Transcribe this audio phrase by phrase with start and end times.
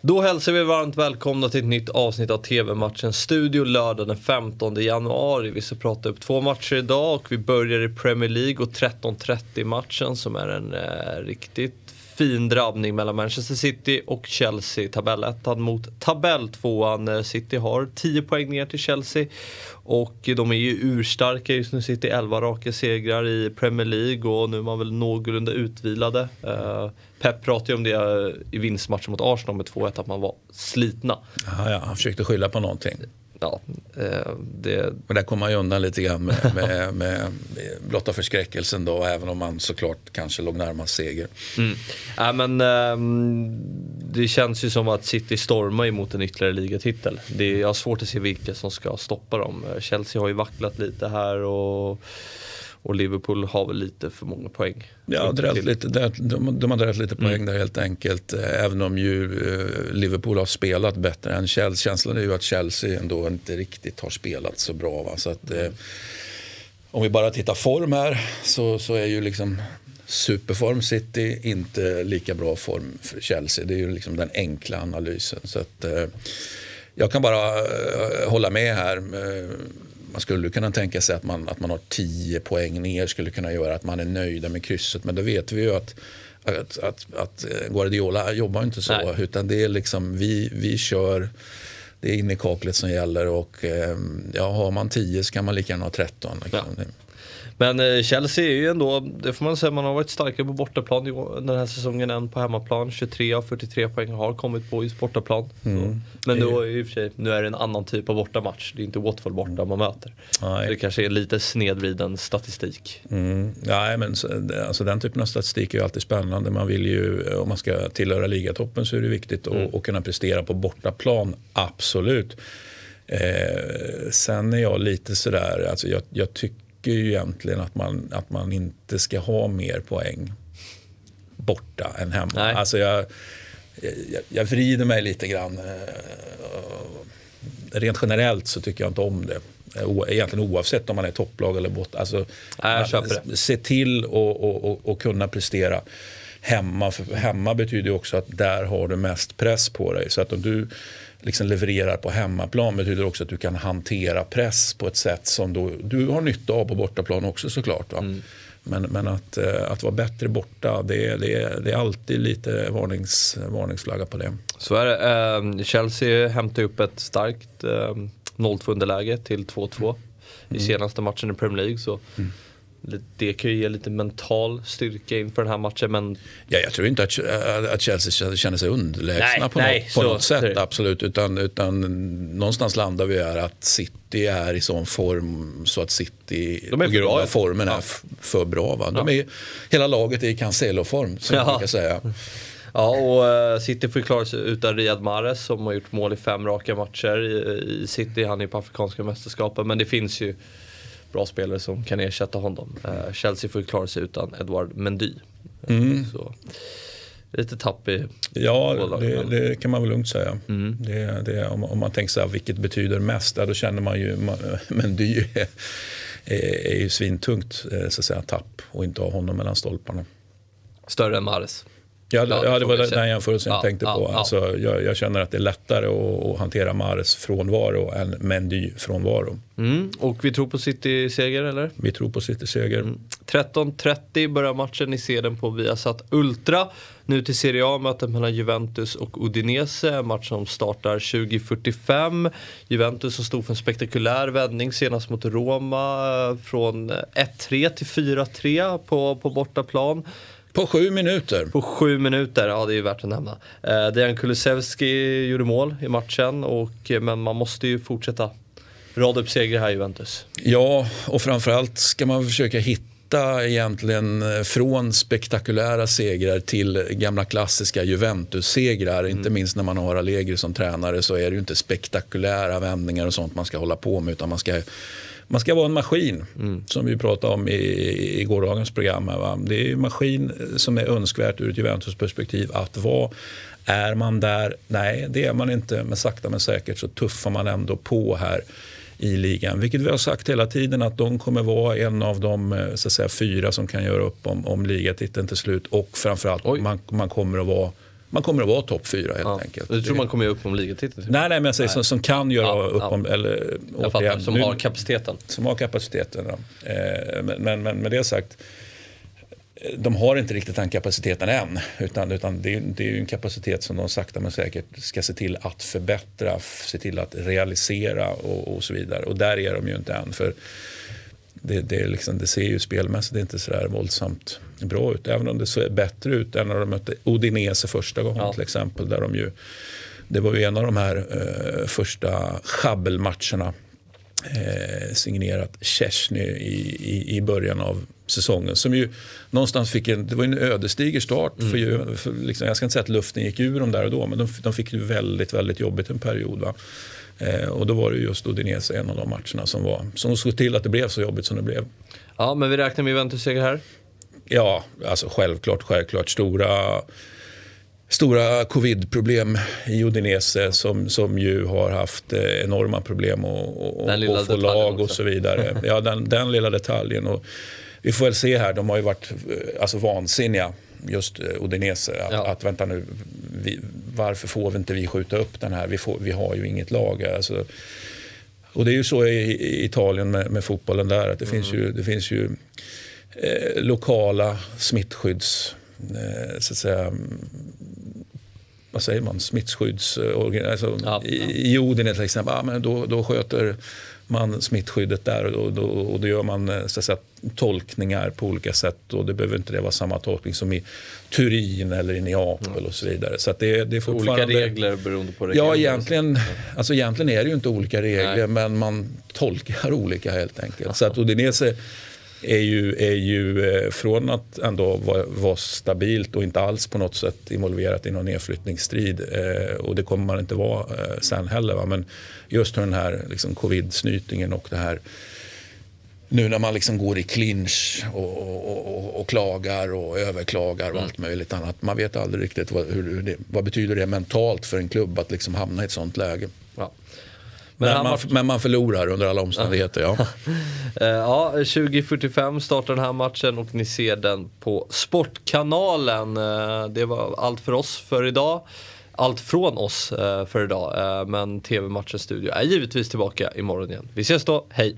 [0.00, 4.74] Då hälsar vi varmt välkomna till ett nytt avsnitt av TV-matchen Studio lördag den 15
[4.74, 5.50] januari.
[5.50, 9.64] Vi ska prata upp två matcher idag och vi börjar i Premier League och 13.30
[9.64, 14.88] matchen som är en eh, riktigt fin drabbning mellan Manchester City och Chelsea.
[14.88, 17.08] Tabellettan mot tabelltvåan.
[17.08, 19.26] Eh, City har 10 poäng ner till Chelsea.
[19.72, 21.82] Och de är ju urstarka just nu.
[21.82, 26.28] City 11 raka segrar i Premier League och nu är man väl någorlunda utvilade.
[26.44, 30.20] Uh, Pep pratade ju om det eh, i vinstmatchen mot Arsenal med 2-1 att man
[30.20, 31.18] var slitna.
[31.48, 32.98] Aha, ja, han försökte skylla på någonting
[33.40, 33.60] ja,
[33.96, 34.92] eh, det...
[35.06, 37.32] Men där kommer man ju undan lite grann med, med, med,
[37.88, 41.28] blotta förskräckelsen då, även om man såklart kanske låg närmast seger.
[41.58, 41.76] Mm.
[42.16, 42.96] Ja, men, eh,
[44.12, 47.20] det känns ju som att City stormar emot en ytterligare ligatitel.
[47.26, 49.64] Det är, jag har svårt att se vilka som ska stoppa dem.
[49.78, 52.00] Chelsea har ju vacklat lite här och
[52.82, 54.90] och Liverpool har väl lite för många poäng.
[55.06, 57.46] Ja, lite, de, de har dragit lite poäng mm.
[57.46, 58.32] där helt enkelt.
[58.32, 61.90] Eh, även om ju eh, Liverpool har spelat bättre än Chelsea.
[61.90, 65.02] Känslan är ju att Chelsea ändå inte riktigt har spelat så bra.
[65.02, 65.16] Va?
[65.16, 65.68] Så att, eh,
[66.90, 69.62] om vi bara tittar form här så, så är ju liksom
[70.06, 73.64] superform City inte lika bra form för Chelsea.
[73.64, 75.40] Det är ju liksom den enkla analysen.
[75.44, 75.84] Så att,
[76.94, 77.52] jag kan bara
[78.26, 79.02] hålla med här.
[80.08, 83.30] Eh, man skulle kunna tänka sig att man, att man har 10 poäng ner skulle
[83.30, 85.04] kunna göra att man är nöjda med krysset.
[85.04, 85.94] Men då vet vi ju att,
[86.44, 88.92] att, att, att Guardiola jobbar inte så.
[88.92, 89.14] Nej.
[89.18, 91.28] Utan det är liksom vi, vi kör
[92.00, 93.96] det är in i kaklet som gäller och eh,
[94.32, 96.40] ja, har man 10 så kan man lika gärna ha 13.
[96.42, 96.60] Liksom.
[96.76, 96.84] Ja.
[97.56, 100.52] Men eh, Chelsea är ju ändå, det får man säga, man har varit starkare på
[100.52, 101.04] bortaplan
[101.46, 102.90] den här säsongen än på hemmaplan.
[102.90, 105.48] 23 av 43 poäng har kommit på just bortaplan.
[105.64, 106.00] Mm.
[106.26, 108.72] Men då i och för sig, nu är det en annan typ av bortamatch.
[108.76, 109.68] Det är inte Watford borta mm.
[109.68, 110.14] man möter.
[110.42, 110.68] Nej.
[110.68, 113.02] det kanske är lite snedvriden statistik.
[113.10, 113.54] Mm.
[113.62, 114.14] Nej, men
[114.66, 116.50] alltså, den typen av statistik är ju alltid spännande.
[116.50, 119.80] Man vill ju, om man ska tillhöra ligatoppen så är det viktigt att mm.
[119.80, 122.36] kunna prestera på bortaplan, absolut.
[123.06, 128.08] Eh, sen är jag lite sådär, alltså jag, jag tycker tycker ju egentligen att man,
[128.12, 130.32] att man inte ska ha mer poäng
[131.36, 132.32] borta än hemma.
[132.34, 132.54] Nej.
[132.54, 133.06] Alltså jag,
[133.82, 135.58] jag, jag vrider mig lite grann.
[135.58, 135.64] Eh,
[137.72, 139.40] rent generellt så tycker jag inte om det.
[140.08, 141.98] Egentligen oavsett om man är topplag eller borta.
[141.98, 142.26] Alltså,
[143.34, 144.04] se till
[144.84, 145.80] att kunna prestera
[146.40, 146.90] hemma.
[146.90, 150.10] För hemma betyder också att där har du mest press på dig.
[150.10, 150.68] Så att om du
[151.20, 155.52] liksom levererar på hemmaplan betyder också att du kan hantera press på ett sätt som
[155.52, 157.92] då, du har nytta av på bortaplan också såklart.
[157.92, 158.22] Mm.
[158.62, 163.38] Men, men att, eh, att vara bättre borta, det, det, det är alltid lite varnings,
[163.48, 164.36] varningsflagga på det.
[164.58, 165.58] Så är det.
[165.58, 167.94] Eh, Chelsea hämtar upp ett starkt eh,
[168.36, 169.96] 0-2 underläge till 2-2 mm.
[170.50, 171.78] i senaste matchen i Premier League.
[171.78, 172.00] Så.
[172.18, 172.32] Mm
[173.16, 175.92] det kan ju ge lite mental styrka inför den här matchen.
[175.92, 176.18] Men...
[176.48, 177.18] Ja, jag tror inte att,
[177.74, 180.56] att Chelsea känner sig underlägsna nej, på, nej, något, på något sätt.
[180.56, 181.02] Absolut.
[181.02, 181.80] Utan, utan
[182.38, 186.86] någonstans landar vi här att City är i sån form så att City de är
[186.86, 187.76] på grund av formen ja.
[187.76, 187.84] är
[188.20, 188.76] för bra.
[188.76, 188.90] Va?
[188.90, 189.26] De är,
[189.70, 191.44] hela laget är i Cancelo-form, som ja.
[191.44, 192.00] man brukar säga.
[192.74, 196.16] Ja, och uh, City får klara sig utan Riyad Mahrez som har gjort mål i
[196.16, 198.24] fem raka matcher i, i City.
[198.24, 199.66] Han är på Afrikanska mästerskapen.
[199.66, 200.34] Men det finns ju
[201.12, 202.76] bra spelare som kan ersätta honom.
[202.84, 205.14] Uh, Chelsea får ju klara sig utan Edouard Mendy.
[205.68, 206.04] Mm.
[206.04, 206.34] Så,
[207.32, 210.38] lite tapp i Ja, det, det, kan man väl lugnt säga.
[210.48, 210.76] Mm.
[210.80, 214.00] Det, det, om, om, man tänker så här, vilket betyder mest, ja, då känner man
[214.00, 214.16] ju
[214.68, 215.46] Mendy är,
[216.24, 220.04] är, är ju svintungt eh, så att säga, tapp och inte ha honom mellan stolparna.
[220.86, 221.64] Större än Mares?
[222.10, 224.08] Ja, ja, det var den jämförelsen jag tänkte på.
[224.08, 228.70] Alltså, jag, jag, känner att det är lättare att, att hantera Mares frånvaro än Mendy
[228.76, 229.38] frånvaro.
[229.58, 231.70] Mm, och vi tror på City-seger eller?
[231.76, 232.80] Vi tror på City-seger.
[232.80, 232.98] Mm.
[233.26, 236.68] 13.30 börjar matchen, ni ser den på Viasat Ultra.
[237.06, 240.02] Nu till Serie A, mötet mellan Juventus och Udinese.
[240.02, 242.30] Match som startar 20.45.
[242.68, 246.06] Juventus som stod för en spektakulär vändning senast mot Roma.
[246.30, 250.04] Eh, från 1-3 till 4-3 på, på bortaplan.
[250.58, 251.46] På sju minuter.
[251.46, 253.38] På sju minuter, ja det är ju värt att nämna.
[253.62, 258.30] Eh, Dejan Kulusevski gjorde mål i matchen, och, eh, men man måste ju fortsätta
[258.94, 260.26] rada upp segrar här i Juventus.
[260.42, 267.84] Ja, och framförallt ska man försöka hitta egentligen eh, från spektakulära segrar till gamla klassiska
[267.84, 269.04] Juventus-segrar.
[269.04, 269.18] Mm.
[269.18, 273.06] Inte minst när man har Allegri som tränare så är det ju inte spektakulära vändningar
[273.06, 274.62] och sånt man ska hålla på med utan man ska
[275.28, 276.64] man ska vara en maskin, mm.
[276.66, 279.06] som vi pratade om i, i gårdagens program.
[279.06, 279.38] Va?
[279.42, 283.10] Det är en maskin som är önskvärt ur ett Juventus-perspektiv att vara.
[283.64, 284.54] Är man där?
[284.66, 285.84] Nej, det är man inte.
[285.84, 288.40] Men sakta men säkert så tuffar man ändå på här
[288.98, 289.60] i ligan.
[289.60, 292.88] Vilket vi har sagt hela tiden att de kommer vara en av de eh, så
[292.88, 295.66] att säga, fyra som kan göra upp om, om ligatiteln till slut.
[295.66, 297.70] Och framförallt, man, man kommer att vara
[298.10, 299.40] man kommer att vara topp fyra helt ja.
[299.40, 299.68] enkelt.
[299.68, 301.06] Du tror man kommer göra upp om ligatiteln?
[301.10, 303.06] Nej, nej, men jag säger som, som kan göra ja, upp om...
[303.06, 305.16] Eller, jag fattar, som nu, har kapaciteten.
[305.26, 306.68] Som har kapaciteten, ja.
[306.70, 308.38] Eh, men, men, men med det sagt,
[309.76, 311.58] de har inte riktigt den kapaciteten än.
[311.78, 315.12] Utan, utan det, är, det är en kapacitet som de sakta men säkert ska se
[315.12, 319.02] till att förbättra, se till att realisera och, och så vidare.
[319.02, 320.12] Och där är de ju inte än.
[320.12, 320.32] För
[321.42, 325.06] det, det, liksom, det ser ju spelmässigt inte så där våldsamt bra ut.
[325.06, 328.32] Även om det ser bättre ut än när de mötte Odinese första gången ja.
[328.32, 328.88] till exempel.
[328.88, 329.30] Där de ju,
[330.08, 333.54] det var ju en av de här eh, första schabbelmatcherna
[334.24, 338.56] eh, signerat Chesney i, i, i början av säsongen.
[338.56, 338.88] Som ju
[339.30, 341.40] någonstans fick en, det var en ödesdiger start.
[341.40, 341.50] Mm.
[341.50, 344.06] För, för liksom, jag ska inte säga att luften gick ur dem där och då,
[344.06, 346.40] men de, de fick det väldigt, väldigt jobbigt en period.
[346.40, 346.54] Va?
[347.18, 350.36] Eh, och då var det just Udinese en av de matcherna som, var, som såg
[350.36, 351.64] till att det blev så jobbigt som det blev.
[352.16, 353.60] Ja, men vi räknar med Juventus-seger här?
[354.24, 356.08] Ja, alltså självklart, självklart.
[356.08, 356.82] Stora
[357.88, 364.80] stora covidproblem i Udinese som, som ju har haft eh, enorma problem att få lag
[364.80, 365.56] och så vidare.
[365.62, 367.06] Ja, den, den lilla detaljen.
[367.06, 367.24] Och
[367.82, 370.52] vi får väl se här, de har ju varit eh, alltså, vansinniga
[370.88, 372.02] just Udinese.
[372.02, 372.26] Att, ja.
[372.26, 372.84] att vänta nu,
[373.42, 373.60] vi,
[373.98, 375.66] varför får vi inte vi skjuta upp den här?
[375.66, 377.04] Vi, får, vi har ju inget lag.
[377.04, 377.44] Alltså,
[378.52, 381.42] och det är ju så i, i Italien med, med, fotbollen där att det mm.
[381.42, 382.28] finns ju, det finns ju
[383.16, 385.54] eh, lokala smittskydds...
[385.80, 386.92] Eh, så att säga,
[388.70, 389.98] vad säger man, smittskydds...
[389.98, 393.56] Alltså, ja, I, I Odin till exempel, ah, men då, då sköter
[394.10, 396.98] man smittskyddet där och då, och då gör man eh, så säga,
[397.34, 398.92] tolkningar på olika sätt.
[398.92, 400.62] Och det behöver inte det vara samma tolkning som i
[401.10, 402.64] Turin eller i Neapel mm.
[402.64, 403.18] och så vidare.
[403.18, 404.24] Så det, det är fortfarande...
[404.24, 405.50] Olika regler beroende på regionen?
[405.50, 406.18] Ja, egentligen,
[406.56, 408.26] alltså egentligen är det ju inte olika regler Nej.
[408.26, 410.76] men man tolkar olika helt enkelt.
[410.76, 411.56] Så att Udinese
[412.22, 416.78] är ju, är ju eh, från att ändå vara, vara, stabilt och inte alls på
[416.78, 419.00] något sätt involverat i någon nedflyttningsstrid.
[419.00, 421.54] Eh, och det kommer man inte vara eh, sen heller.
[421.54, 421.66] Va?
[421.66, 421.84] Men
[422.28, 424.80] just den här liksom, covid-snytingen och det här
[426.08, 430.76] nu när man liksom går i clinch och, och, och, och, klagar och överklagar och
[430.76, 430.84] mm.
[430.84, 431.62] allt möjligt annat.
[431.62, 434.98] Man vet aldrig riktigt vad, hur, hur det, vad betyder det mentalt för en klubb
[434.98, 436.28] att liksom hamna i ett sånt läge.
[436.56, 436.72] Ja.
[437.60, 438.00] Men, men, man, var...
[438.10, 439.96] men, man, förlorar under alla omständigheter, ja.
[440.80, 446.16] ja, 20.45 startar den här matchen och ni ser den på Sportkanalen.
[446.16, 448.40] Eh, det var allt för oss för idag.
[448.92, 451.00] Allt från oss eh, för idag.
[451.00, 453.88] Eh, men TV-matchens studio är givetvis tillbaka imorgon igen.
[453.94, 454.76] Vi ses då, hej!